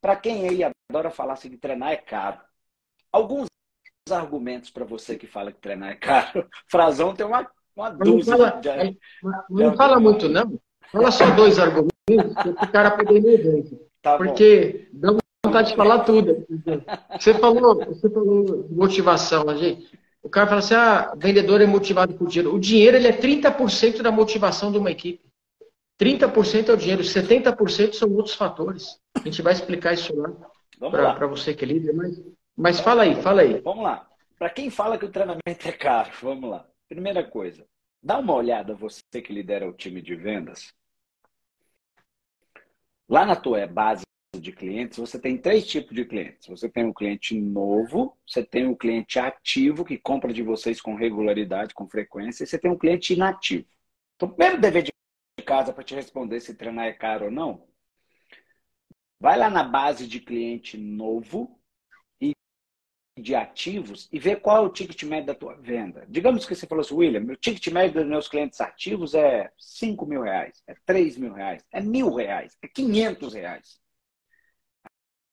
Para 0.00 0.16
quem 0.16 0.48
aí 0.48 0.62
adora 0.90 1.10
falar 1.10 1.34
assim 1.34 1.50
que 1.50 1.58
treinar 1.58 1.92
é 1.92 1.96
caro, 1.96 2.40
alguns 3.12 3.48
argumentos 4.10 4.70
para 4.70 4.84
você 4.84 5.16
que 5.16 5.26
fala 5.26 5.52
que 5.52 5.60
treinar 5.60 5.90
é 5.90 5.96
caro. 5.96 6.48
Frazão 6.70 7.14
tem 7.14 7.26
uma, 7.26 7.48
uma 7.76 7.90
dúvida. 7.90 8.30
Não 8.30 8.38
fala, 8.38 8.60
de, 8.60 8.98
não 9.50 9.76
fala 9.76 10.00
muito, 10.00 10.28
não. 10.28 10.58
Fala 10.90 11.10
só 11.10 11.30
dois 11.34 11.58
argumentos 11.58 12.34
para 12.34 12.50
o 12.50 12.72
cara 12.72 12.90
poder 12.96 13.20
ver. 13.20 13.88
Tá 14.02 14.16
porque 14.16 14.88
bom. 14.92 15.16
dá 15.16 15.20
vontade 15.44 15.70
de 15.70 15.76
falar 15.76 16.00
tudo. 16.00 16.46
Você 17.18 17.34
falou, 17.34 17.76
você 17.76 18.08
falou 18.08 18.66
motivação, 18.70 19.48
a 19.48 19.54
gente. 19.54 19.98
O 20.22 20.28
cara 20.28 20.46
fala 20.46 20.58
assim: 20.58 20.74
ah, 20.74 21.14
vendedor 21.16 21.60
é 21.60 21.66
motivado 21.66 22.14
por 22.14 22.28
dinheiro. 22.28 22.54
O 22.54 22.60
dinheiro 22.60 22.96
ele 22.96 23.08
é 23.08 23.12
30% 23.12 24.02
da 24.02 24.12
motivação 24.12 24.70
de 24.70 24.78
uma 24.78 24.90
equipe. 24.90 25.30
30% 25.98 26.70
é 26.70 26.72
o 26.72 26.76
dinheiro, 26.76 27.02
70% 27.02 27.92
são 27.92 28.10
outros 28.14 28.34
fatores. 28.34 28.98
A 29.14 29.20
gente 29.20 29.42
vai 29.42 29.52
explicar 29.52 29.92
isso 29.92 30.14
lá 30.16 30.32
para 30.88 31.26
você 31.26 31.52
que 31.52 31.64
é 31.64 31.68
líder, 31.68 31.92
mas, 31.92 32.22
mas 32.56 32.80
fala 32.80 33.02
aí, 33.02 33.20
fala 33.20 33.42
aí. 33.42 33.60
Vamos 33.60 33.84
lá. 33.84 34.08
Para 34.38 34.48
quem 34.48 34.70
fala 34.70 34.96
que 34.96 35.04
o 35.04 35.10
treinamento 35.10 35.68
é 35.68 35.72
caro, 35.72 36.10
vamos 36.22 36.48
lá. 36.48 36.66
Primeira 36.88 37.22
coisa, 37.22 37.66
dá 38.02 38.18
uma 38.18 38.34
olhada, 38.34 38.74
você 38.74 39.02
que 39.22 39.32
lidera 39.32 39.68
o 39.68 39.74
time 39.74 40.00
de 40.00 40.14
vendas. 40.14 40.72
Lá 43.06 43.26
na 43.26 43.36
tua 43.36 43.66
base 43.66 44.02
de 44.38 44.52
clientes, 44.52 44.98
você 44.98 45.18
tem 45.18 45.36
três 45.36 45.66
tipos 45.66 45.94
de 45.94 46.04
clientes. 46.04 46.46
Você 46.46 46.68
tem 46.68 46.84
um 46.84 46.92
cliente 46.92 47.38
novo, 47.38 48.16
você 48.26 48.44
tem 48.44 48.66
um 48.66 48.74
cliente 48.74 49.18
ativo 49.18 49.84
que 49.84 49.98
compra 49.98 50.32
de 50.32 50.42
vocês 50.42 50.80
com 50.80 50.94
regularidade, 50.94 51.74
com 51.74 51.88
frequência, 51.88 52.44
e 52.44 52.46
você 52.46 52.58
tem 52.58 52.70
um 52.70 52.78
cliente 52.78 53.12
inativo. 53.12 53.66
Então, 54.16 54.28
primeiro 54.28 54.60
dever 54.60 54.84
de 54.84 54.92
casa 55.44 55.72
para 55.72 55.84
te 55.84 55.94
responder 55.94 56.40
se 56.40 56.54
treinar 56.54 56.86
é 56.86 56.92
caro 56.92 57.26
ou 57.26 57.30
não, 57.30 57.66
vai 59.18 59.36
lá 59.36 59.50
na 59.50 59.64
base 59.64 60.06
de 60.06 60.20
cliente 60.20 60.78
novo 60.78 61.60
e 62.20 62.32
de 63.18 63.34
ativos 63.34 64.08
e 64.12 64.18
vê 64.18 64.36
qual 64.36 64.58
é 64.58 64.60
o 64.60 64.72
ticket 64.72 65.02
médio 65.04 65.26
da 65.26 65.34
tua 65.34 65.56
venda. 65.56 66.06
Digamos 66.08 66.46
que 66.46 66.54
você 66.54 66.66
falou 66.66 66.82
assim, 66.82 66.94
William, 66.94 67.20
meu 67.20 67.36
ticket 67.36 67.66
médio 67.72 68.00
dos 68.00 68.08
meus 68.08 68.28
clientes 68.28 68.60
ativos 68.60 69.14
é 69.14 69.50
5 69.58 70.06
mil 70.06 70.22
reais, 70.22 70.62
é 70.66 70.74
3 70.86 71.16
mil 71.16 71.32
reais, 71.32 71.64
é 71.72 71.80
mil 71.80 72.14
reais, 72.14 72.56
é 72.62 72.68
500 72.68 73.34
reais. 73.34 73.79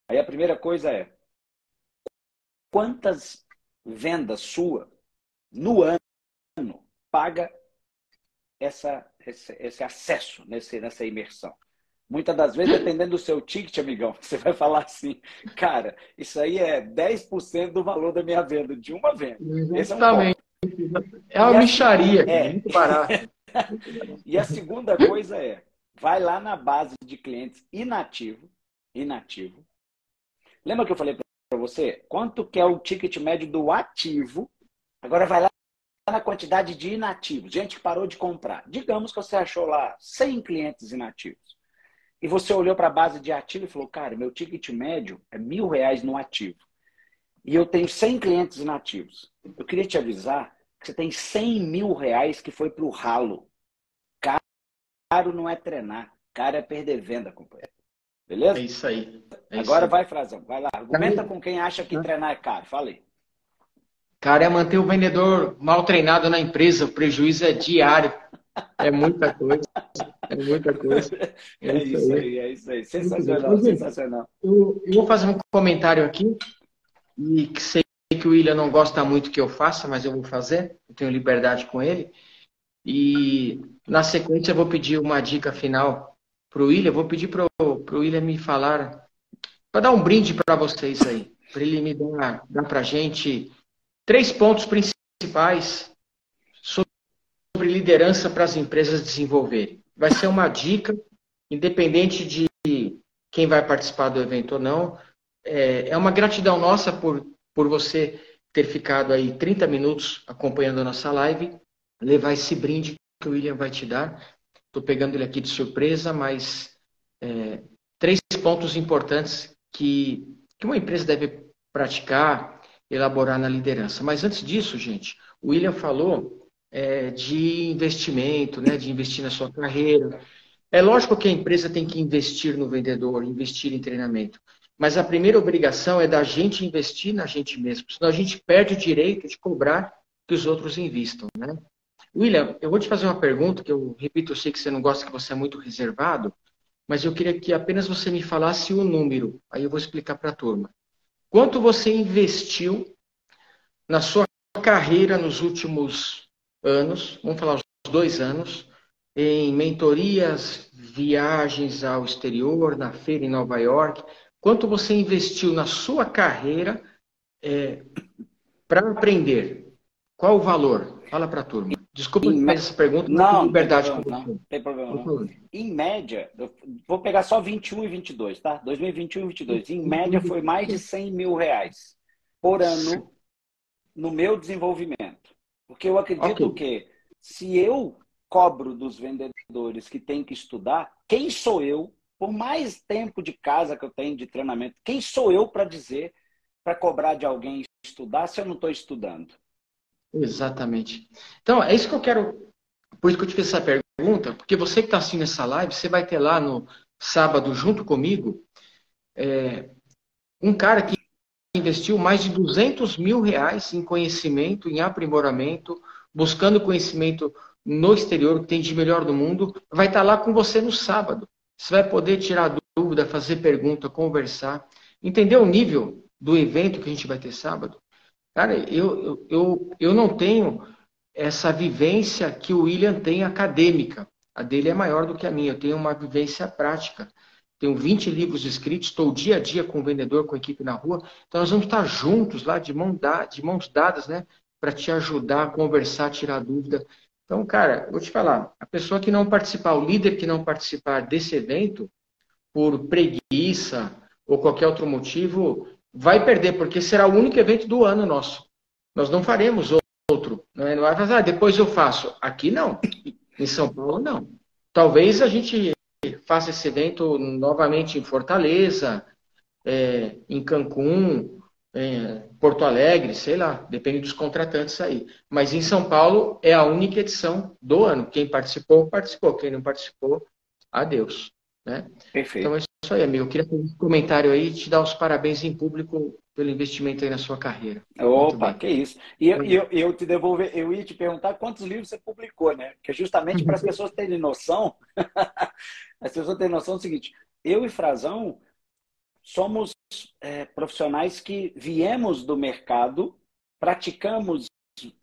Aí 0.08 0.18
a 0.18 0.24
primeira 0.24 0.56
coisa 0.58 0.92
é 0.92 1.12
quantas 2.72 3.46
vendas 3.86 4.42
sua 4.42 4.90
no 5.52 5.82
ano 5.84 6.00
paga 7.12 7.52
essa, 8.60 9.06
esse, 9.26 9.56
esse 9.60 9.84
acesso 9.84 10.44
nesse, 10.48 10.80
nessa 10.80 11.06
imersão? 11.06 11.54
Muitas 12.10 12.38
das 12.38 12.56
vezes, 12.56 12.78
dependendo 12.80 13.12
do 13.12 13.18
seu 13.18 13.42
ticket, 13.42 13.78
amigão, 13.80 14.16
você 14.22 14.38
vai 14.38 14.54
falar 14.54 14.84
assim, 14.84 15.22
cara, 15.56 15.96
isso 16.18 16.40
aí 16.40 16.58
é 16.58 16.82
10% 16.82 17.74
do 17.74 17.84
valor 17.84 18.14
da 18.14 18.24
minha 18.24 18.42
venda, 18.42 18.76
de 18.76 18.94
uma 18.94 19.14
venda. 19.14 19.38
Exatamente. 19.78 20.40
É, 21.30 21.42
um 21.42 21.48
é 21.48 21.52
uma 21.52 21.60
micharia, 21.60 22.22
é 22.22 22.54
muito 22.54 22.70
barato. 22.70 23.30
e 24.26 24.38
a 24.38 24.44
segunda 24.46 24.96
coisa 24.98 25.38
é, 25.38 25.64
vai 26.00 26.20
lá 26.20 26.40
na 26.40 26.56
base 26.56 26.96
de 27.04 27.18
clientes 27.18 27.66
inativo, 27.74 28.50
inativo, 28.96 29.67
Lembra 30.68 30.86
que 30.86 30.92
eu 30.92 30.98
falei 30.98 31.16
para 31.16 31.58
você? 31.58 32.06
Quanto 32.10 32.46
que 32.46 32.60
é 32.60 32.66
o 32.66 32.78
ticket 32.78 33.16
médio 33.18 33.50
do 33.50 33.72
ativo? 33.72 34.52
Agora 35.02 35.26
vai 35.26 35.40
lá 35.40 35.50
na 36.10 36.20
quantidade 36.20 36.76
de 36.76 36.94
inativos, 36.94 37.54
gente 37.54 37.78
que 37.78 37.82
parou 37.82 38.06
de 38.06 38.18
comprar. 38.18 38.68
Digamos 38.68 39.14
que 39.14 39.22
você 39.22 39.38
achou 39.38 39.66
lá 39.66 39.96
100 39.98 40.42
clientes 40.42 40.92
inativos. 40.92 41.56
e 42.22 42.28
você 42.28 42.54
olhou 42.54 42.76
para 42.76 42.88
a 42.88 42.90
base 42.90 43.22
de 43.22 43.32
ativo 43.32 43.64
e 43.66 43.70
falou, 43.70 43.88
cara, 43.88 44.18
meu 44.18 44.30
ticket 44.30 44.68
médio 44.70 45.22
é 45.32 45.38
mil 45.38 45.70
reais 45.70 46.04
no 46.04 46.18
ativo. 46.18 46.60
E 47.46 47.56
eu 47.56 47.66
tenho 47.66 47.88
100 47.88 48.20
clientes 48.20 48.58
inativos. 48.58 49.32
Eu 49.58 49.66
queria 49.66 49.86
te 49.88 49.98
avisar 49.98 50.54
que 50.82 50.88
você 50.88 50.94
tem 50.94 51.12
100 51.12 51.62
mil 51.62 51.94
reais 51.94 52.42
que 52.42 52.52
foi 52.52 52.70
para 52.70 52.84
o 52.84 52.90
ralo. 52.90 53.50
Caro 55.10 55.32
não 55.34 55.48
é 55.50 55.56
treinar, 55.56 56.14
caro 56.34 56.58
é 56.58 56.62
perder 56.62 57.00
venda, 57.00 57.32
companheiro. 57.32 57.77
Beleza? 58.28 58.60
É 58.60 58.62
isso 58.62 58.86
aí. 58.86 59.24
É 59.50 59.60
Agora 59.60 59.86
isso 59.86 59.92
vai, 59.92 60.06
Frazão. 60.06 60.44
Vai 60.46 60.62
lá. 60.62 60.70
Argumenta 60.74 61.24
com 61.24 61.40
quem 61.40 61.60
acha 61.60 61.84
que 61.84 62.00
treinar 62.02 62.32
é 62.32 62.36
caro. 62.36 62.66
Falei. 62.66 63.02
Cara, 64.20 64.44
é 64.44 64.50
manter 64.50 64.78
o 64.78 64.86
vendedor 64.86 65.56
mal 65.60 65.84
treinado 65.86 66.30
na 66.30 66.40
empresa. 66.40 66.86
O 66.86 66.92
prejuízo 66.92 67.46
é 67.46 67.54
diário. 67.54 68.12
É 68.78 68.92
muita 68.92 69.34
coisa. 69.34 69.64
É 70.30 70.36
muita 70.36 70.74
coisa. 70.74 71.16
É, 71.62 71.70
é 71.70 71.84
isso 71.84 72.14
aí. 72.14 72.20
aí, 72.20 72.40
é 72.40 72.52
isso 72.52 72.72
aí. 72.72 72.84
Sensacional, 72.84 73.58
sensacional. 73.60 74.30
Eu, 74.44 74.82
eu, 74.86 74.94
vou 74.96 75.08
fazer 75.08 75.28
um 75.28 75.38
comentário 75.52 76.04
aqui. 76.04 76.36
E 77.18 77.48
que 77.48 77.62
sei 77.62 77.84
que 78.10 78.28
o 78.28 78.32
William 78.32 78.56
não 78.56 78.70
gosta 78.70 79.04
muito 79.04 79.32
que 79.32 79.40
eu 79.40 79.48
faça, 79.48 79.88
mas 79.88 80.04
eu 80.04 80.12
vou 80.12 80.24
fazer. 80.24 80.76
Eu 80.90 80.96
tenho 80.96 81.12
liberdade 81.12 81.66
com 81.68 81.82
ele. 81.82 82.12
E 82.84 83.62
na 83.88 84.02
sequência 84.02 84.52
eu 84.52 84.56
vou 84.56 84.66
pedir 84.66 85.00
uma 85.00 85.22
dica 85.22 85.52
final 85.52 86.17
para 86.50 86.64
o 86.64 86.68
William. 86.68 86.92
Vou 86.92 87.06
pedir 87.06 87.28
para 87.28 87.46
o 87.60 87.84
William 87.92 88.22
me 88.22 88.38
falar, 88.38 89.08
para 89.72 89.82
dar 89.82 89.92
um 89.92 90.02
brinde 90.02 90.34
para 90.34 90.56
vocês 90.56 91.02
aí, 91.06 91.32
para 91.52 91.62
ele 91.62 91.82
me 91.82 91.94
dar, 91.94 92.44
dar 92.50 92.64
para 92.64 92.84
gente 92.84 93.52
três 94.06 94.32
pontos 94.32 94.66
principais 94.66 95.92
sobre 96.62 96.90
liderança 97.72 98.30
para 98.30 98.44
as 98.44 98.56
empresas 98.56 99.02
desenvolverem. 99.02 99.84
Vai 99.96 100.12
ser 100.12 100.28
uma 100.28 100.48
dica, 100.48 100.96
independente 101.50 102.26
de 102.26 102.48
quem 103.32 103.48
vai 103.48 103.66
participar 103.66 104.10
do 104.10 104.22
evento 104.22 104.54
ou 104.54 104.60
não. 104.60 104.98
É, 105.44 105.90
é 105.90 105.98
uma 105.98 106.12
gratidão 106.12 106.60
nossa 106.60 106.92
por, 106.92 107.26
por 107.54 107.68
você 107.68 108.20
ter 108.54 108.64
ficado 108.66 109.14
aí 109.14 109.38
30 109.38 109.68
minutos 109.68 110.24
acompanhando 110.28 110.82
a 110.82 110.84
nossa 110.84 111.12
live 111.12 111.58
levar 112.02 112.34
esse 112.34 112.56
brinde 112.56 112.96
que 113.22 113.28
o 113.28 113.32
William 113.32 113.56
vai 113.56 113.70
te 113.70 113.86
dar. 113.86 114.37
Estou 114.68 114.84
pegando 114.84 115.16
ele 115.16 115.24
aqui 115.24 115.42
de 115.42 115.50
surpresa, 115.50 116.14
mas 116.14 116.78
é, 117.22 117.62
três 117.98 118.20
pontos 118.42 118.76
importantes 118.76 119.56
que, 119.72 120.28
que 120.58 120.66
uma 120.66 120.78
empresa 120.78 121.06
deve 121.06 121.48
praticar, 121.74 122.62
elaborar 122.90 123.40
na 123.40 123.50
liderança. 123.50 124.04
Mas 124.04 124.24
antes 124.24 124.44
disso, 124.44 124.78
gente, 124.78 125.16
o 125.42 125.50
William 125.50 125.74
falou 125.74 126.50
é, 126.72 127.12
de 127.12 127.68
investimento, 127.68 128.62
né, 128.62 128.78
de 128.78 128.92
investir 128.92 129.24
na 129.24 129.30
sua 129.30 129.52
carreira. 129.52 130.20
É 130.72 130.82
lógico 130.82 131.16
que 131.16 131.28
a 131.28 131.32
empresa 131.32 131.70
tem 131.70 131.86
que 131.86 132.00
investir 132.00 132.58
no 132.58 132.70
vendedor, 132.70 133.24
investir 133.24 133.74
em 133.74 133.80
treinamento. 133.80 134.40
Mas 134.78 134.98
a 134.98 135.04
primeira 135.04 135.40
obrigação 135.40 136.00
é 136.00 136.08
da 136.08 136.24
gente 136.24 136.66
investir 136.66 137.14
na 137.14 137.26
gente 137.26 137.60
mesmo, 137.60 137.88
senão 137.90 138.10
a 138.10 138.14
gente 138.14 138.42
perde 138.46 138.76
o 138.76 138.78
direito 138.78 139.28
de 139.28 139.38
cobrar 139.38 139.94
que 140.28 140.36
os 140.36 140.46
outros 140.46 140.78
investam, 140.78 141.28
né? 141.38 141.58
William, 142.18 142.58
eu 142.60 142.72
vou 142.72 142.80
te 142.80 142.88
fazer 142.88 143.06
uma 143.06 143.20
pergunta 143.20 143.64
que 143.64 143.72
eu 143.72 143.96
repito, 144.00 144.32
eu 144.32 144.36
sei 144.36 144.52
que 144.52 144.58
você 144.58 144.72
não 144.72 144.82
gosta, 144.82 145.06
que 145.06 145.12
você 145.12 145.34
é 145.34 145.36
muito 145.36 145.60
reservado, 145.60 146.34
mas 146.88 147.06
eu 147.06 147.14
queria 147.14 147.40
que 147.40 147.54
apenas 147.54 147.88
você 147.88 148.10
me 148.10 148.24
falasse 148.24 148.74
o 148.74 148.84
número. 148.84 149.40
Aí 149.52 149.64
eu 149.64 149.70
vou 149.70 149.78
explicar 149.78 150.18
para 150.18 150.32
a 150.32 150.36
turma. 150.36 150.74
Quanto 151.30 151.62
você 151.62 151.94
investiu 151.94 152.92
na 153.88 154.02
sua 154.02 154.26
carreira 154.64 155.16
nos 155.16 155.42
últimos 155.42 156.28
anos? 156.64 157.20
Vamos 157.24 157.40
falar 157.40 157.56
os 157.56 157.92
dois 157.92 158.20
anos 158.20 158.68
em 159.16 159.54
mentorias, 159.54 160.72
viagens 160.74 161.84
ao 161.84 162.04
exterior, 162.04 162.76
na 162.76 162.92
feira 162.92 163.26
em 163.26 163.30
Nova 163.30 163.60
York. 163.60 164.04
Quanto 164.40 164.68
você 164.68 164.96
investiu 164.96 165.54
na 165.54 165.68
sua 165.68 166.04
carreira 166.04 166.82
é, 167.44 167.84
para 168.68 168.90
aprender? 168.90 169.72
Qual 170.16 170.38
o 170.38 170.42
valor? 170.42 171.04
Fala 171.12 171.28
para 171.28 171.42
a 171.42 171.44
turma. 171.44 171.77
Desculpa 171.98 172.28
em 172.28 172.48
essa 172.52 172.72
pergunta, 172.76 173.10
não, 173.10 173.48
liberdade 173.48 173.92
tem 173.92 174.02
problema, 174.02 174.28
não, 174.28 174.38
tem 174.48 174.62
problema 174.62 174.94
não. 174.94 175.30
Em 175.52 175.74
média, 175.74 176.30
vou 176.88 177.02
pegar 177.02 177.24
só 177.24 177.42
21 177.42 177.86
e 177.86 177.88
22, 177.88 178.40
tá? 178.40 178.58
2021 178.58 179.24
e 179.24 179.28
22. 179.30 179.70
Em 179.72 179.82
média, 179.82 180.22
foi 180.22 180.40
mais 180.40 180.68
de 180.68 180.78
100 180.78 181.12
mil 181.12 181.34
reais 181.34 181.98
por 182.40 182.62
ano 182.62 183.12
no 183.96 184.12
meu 184.12 184.40
desenvolvimento. 184.40 185.36
Porque 185.68 185.90
eu 185.90 185.98
acredito 185.98 186.46
okay. 186.46 186.82
que 186.82 186.88
se 187.20 187.58
eu 187.58 187.98
cobro 188.30 188.76
dos 188.76 189.00
vendedores 189.00 189.90
que 189.90 190.00
têm 190.00 190.24
que 190.24 190.36
estudar, 190.36 190.94
quem 191.08 191.32
sou 191.32 191.64
eu, 191.64 191.92
por 192.20 192.32
mais 192.32 192.80
tempo 192.80 193.24
de 193.24 193.34
casa 193.34 193.76
que 193.76 193.84
eu 193.84 193.90
tenho 193.90 194.16
de 194.16 194.28
treinamento, 194.28 194.76
quem 194.86 195.02
sou 195.02 195.32
eu 195.32 195.48
para 195.48 195.64
dizer, 195.64 196.14
para 196.64 196.76
cobrar 196.76 197.16
de 197.16 197.26
alguém 197.26 197.64
estudar 197.84 198.28
se 198.28 198.40
eu 198.40 198.46
não 198.46 198.54
estou 198.54 198.70
estudando? 198.70 199.34
Exatamente. 200.22 201.10
Então, 201.42 201.62
é 201.62 201.74
isso 201.74 201.90
que 201.90 201.96
eu 201.96 202.02
quero. 202.02 202.52
Por 203.02 203.10
isso 203.10 203.18
que 203.18 203.24
eu 203.24 203.28
te 203.28 203.36
fiz 203.36 203.48
essa 203.54 203.62
pergunta, 203.62 204.34
porque 204.34 204.56
você 204.56 204.82
que 204.82 204.88
está 204.88 204.98
assistindo 204.98 205.24
essa 205.24 205.46
live, 205.46 205.74
você 205.74 205.88
vai 205.88 206.06
ter 206.06 206.20
lá 206.20 206.40
no 206.40 206.68
sábado, 207.00 207.54
junto 207.54 207.86
comigo, 207.86 208.44
é, 209.16 209.70
um 210.42 210.54
cara 210.54 210.82
que 210.82 210.96
investiu 211.56 211.98
mais 211.98 212.24
de 212.24 212.30
200 212.30 212.98
mil 212.98 213.22
reais 213.22 213.74
em 213.74 213.84
conhecimento, 213.84 214.70
em 214.70 214.80
aprimoramento, 214.80 215.80
buscando 216.14 216.62
conhecimento 216.62 217.34
no 217.66 217.94
exterior, 217.94 218.42
que 218.42 218.48
tem 218.48 218.62
de 218.62 218.74
melhor 218.74 219.06
do 219.06 219.14
mundo, 219.14 219.54
vai 219.72 219.88
estar 219.88 220.00
tá 220.00 220.04
lá 220.06 220.18
com 220.18 220.34
você 220.34 220.62
no 220.62 220.72
sábado. 220.72 221.28
Você 221.58 221.74
vai 221.74 221.88
poder 221.88 222.18
tirar 222.18 222.56
dúvida, 222.76 223.06
fazer 223.06 223.38
pergunta, 223.38 223.90
conversar, 223.90 224.68
entender 225.02 225.38
o 225.38 225.46
nível 225.46 226.04
do 226.20 226.38
evento 226.38 226.80
que 226.80 226.90
a 226.90 226.94
gente 226.94 227.08
vai 227.08 227.20
ter 227.20 227.32
sábado. 227.32 227.80
Cara, 228.38 228.54
eu, 228.72 229.26
eu, 229.32 229.72
eu 229.80 229.96
não 229.96 230.16
tenho 230.16 230.62
essa 231.16 231.52
vivência 231.52 232.32
que 232.32 232.54
o 232.54 232.66
William 232.66 233.00
tem 233.00 233.24
acadêmica. 233.24 234.08
A 234.36 234.44
dele 234.44 234.70
é 234.70 234.76
maior 234.76 235.08
do 235.08 235.16
que 235.16 235.26
a 235.26 235.32
minha. 235.32 235.54
Eu 235.54 235.60
tenho 235.60 235.76
uma 235.76 235.96
vivência 235.96 236.48
prática. 236.48 237.12
Tenho 237.58 237.76
20 237.76 238.12
livros 238.12 238.46
escritos, 238.46 238.90
estou 238.90 239.12
dia 239.12 239.38
a 239.38 239.40
dia 239.40 239.64
com 239.64 239.80
o 239.80 239.84
vendedor, 239.84 240.28
com 240.28 240.36
a 240.36 240.38
equipe 240.38 240.64
na 240.64 240.74
rua. 240.74 241.02
Então, 241.28 241.42
nós 241.42 241.50
vamos 241.50 241.66
estar 241.66 241.84
juntos 241.86 242.44
lá, 242.44 242.60
de, 242.60 242.72
mão 242.76 242.94
da, 242.94 243.26
de 243.26 243.44
mãos 243.44 243.68
dadas, 243.70 244.08
né? 244.08 244.24
Para 244.62 244.72
te 244.72 244.92
ajudar 244.92 245.46
a 245.46 245.50
conversar, 245.50 246.12
tirar 246.12 246.46
dúvida. 246.46 246.86
Então, 247.26 247.44
cara, 247.44 247.90
vou 247.90 248.00
te 248.00 248.12
falar: 248.12 248.54
a 248.60 248.68
pessoa 248.68 249.00
que 249.00 249.10
não 249.10 249.26
participar, 249.26 249.74
o 249.74 249.84
líder 249.84 250.16
que 250.16 250.28
não 250.28 250.44
participar 250.44 251.08
desse 251.08 251.36
evento, 251.36 251.90
por 252.54 252.86
preguiça 252.86 253.92
ou 254.28 254.38
qualquer 254.38 254.68
outro 254.68 254.86
motivo, 254.86 255.68
vai 255.98 256.24
perder, 256.24 256.54
porque 256.54 256.80
será 256.80 257.08
o 257.08 257.16
único 257.16 257.40
evento 257.40 257.68
do 257.68 257.84
ano 257.84 258.06
nosso. 258.06 258.46
Nós 258.96 259.10
não 259.10 259.24
faremos 259.24 259.74
outro. 260.10 260.46
Não, 260.54 260.68
é? 260.68 260.76
não 260.76 260.84
vai 260.84 260.96
fazer, 260.96 261.14
ah, 261.16 261.22
depois 261.22 261.58
eu 261.58 261.66
faço. 261.66 262.16
Aqui 262.22 262.52
não. 262.52 262.80
Em 263.40 263.46
São 263.48 263.74
Paulo, 263.74 264.00
não. 264.00 264.30
Talvez 264.72 265.22
a 265.22 265.28
gente 265.28 265.72
faça 266.28 266.52
esse 266.52 266.68
evento 266.68 267.18
novamente 267.18 267.98
em 267.98 268.04
Fortaleza, 268.04 269.04
é, 269.66 270.18
em 270.30 270.44
Cancún, 270.44 271.40
em 271.74 272.22
Porto 272.40 272.64
Alegre, 272.64 273.14
sei 273.14 273.36
lá, 273.36 273.66
depende 273.70 274.00
dos 274.00 274.14
contratantes 274.14 274.80
aí. 274.80 275.08
Mas 275.30 275.54
em 275.54 275.62
São 275.62 275.90
Paulo 275.90 276.40
é 276.44 276.54
a 276.54 276.64
única 276.64 277.00
edição 277.00 277.56
do 277.62 277.86
ano. 277.86 278.06
Quem 278.06 278.30
participou, 278.30 278.88
participou. 278.88 279.36
Quem 279.36 279.52
não 279.52 279.62
participou, 279.62 280.26
adeus. 280.72 281.32
Né? 281.68 281.86
Perfeito. 282.14 282.48
Então 282.48 282.56
é 282.56 282.60
isso 282.60 282.94
aí, 282.94 283.04
amigo. 283.04 283.26
Eu 283.26 283.28
queria 283.28 283.46
fazer 283.46 283.62
um 283.62 283.78
comentário 283.78 284.32
aí 284.32 284.48
e 284.48 284.54
te 284.54 284.70
dar 284.70 284.82
os 284.82 284.94
parabéns 284.94 285.44
em 285.44 285.54
público 285.54 286.18
pelo 286.34 286.50
investimento 286.50 287.04
aí 287.04 287.10
na 287.10 287.18
sua 287.18 287.38
carreira. 287.38 287.84
Opa, 288.00 288.54
que 288.54 288.68
isso. 288.70 288.98
E 289.20 289.28
eu, 289.28 289.44
eu, 289.44 289.68
eu, 289.70 289.94
te 289.94 290.06
devolver, 290.06 290.58
eu 290.58 290.72
ia 290.72 290.86
te 290.86 290.94
perguntar 290.94 291.34
quantos 291.34 291.66
livros 291.66 291.90
você 291.90 291.98
publicou, 291.98 292.56
né? 292.56 292.76
Que 292.82 292.92
é 292.92 292.94
justamente 292.94 293.44
para 293.44 293.56
as 293.56 293.62
pessoas 293.62 293.92
terem 293.92 294.18
noção. 294.18 294.74
as 296.00 296.14
pessoas 296.14 296.38
terem 296.38 296.52
noção 296.52 296.78
do 296.78 296.82
seguinte: 296.82 297.12
eu 297.44 297.66
e 297.66 297.70
Frazão 297.70 298.40
somos 299.22 299.76
é, 300.22 300.46
profissionais 300.46 301.20
que 301.20 301.52
viemos 301.58 302.24
do 302.24 302.38
mercado, 302.38 303.20
praticamos 303.60 304.46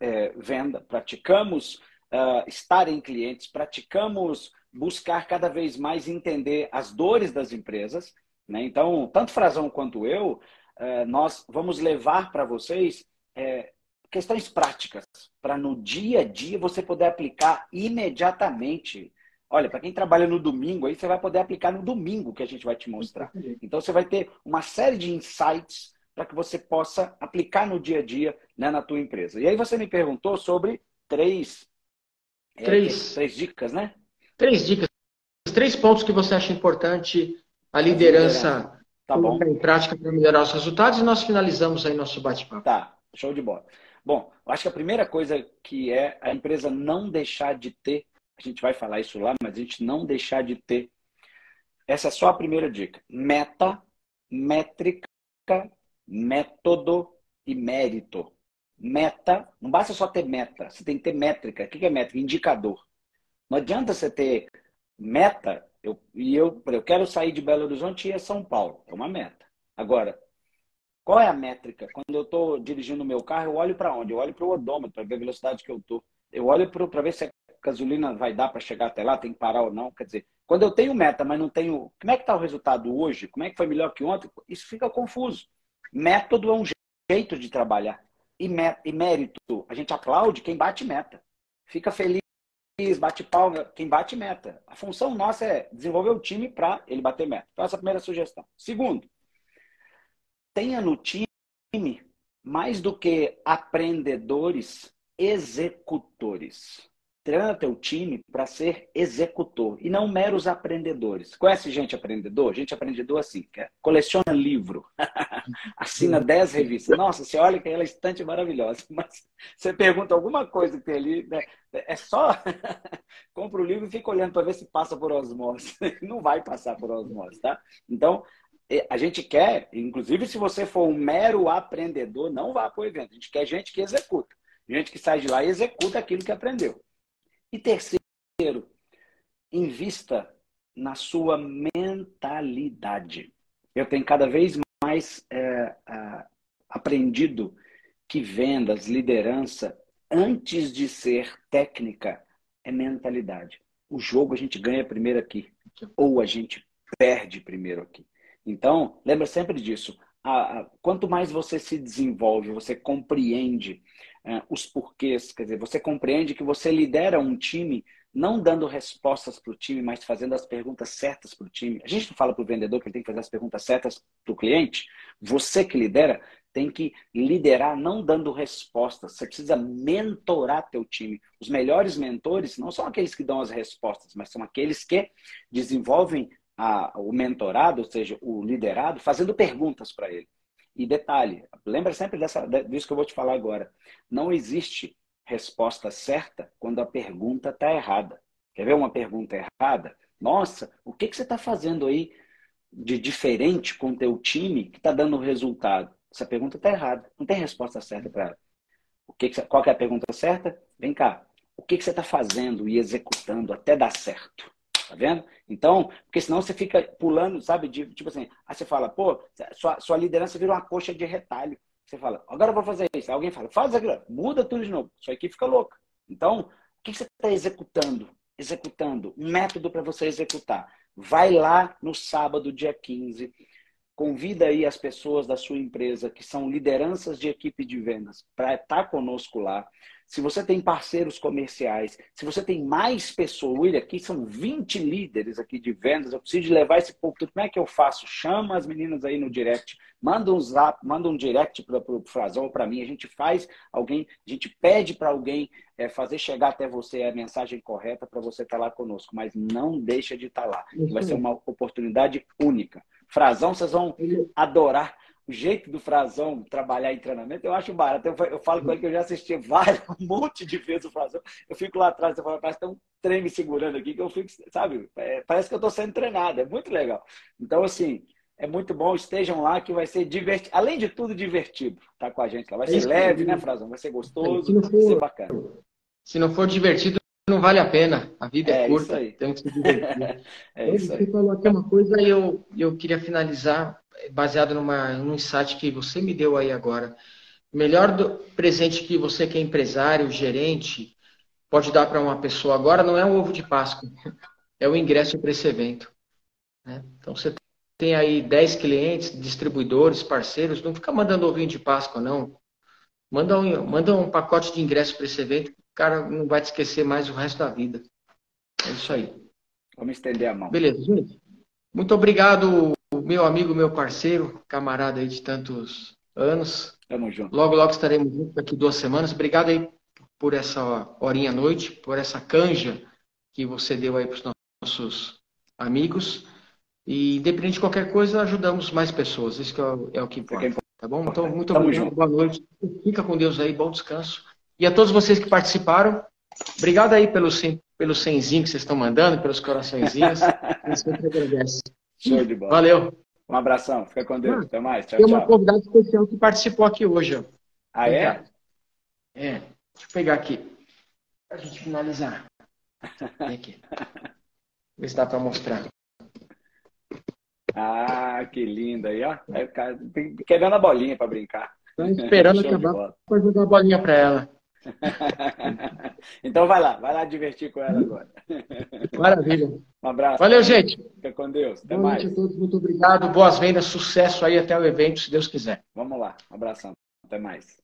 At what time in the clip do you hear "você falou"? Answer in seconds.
290.99-291.31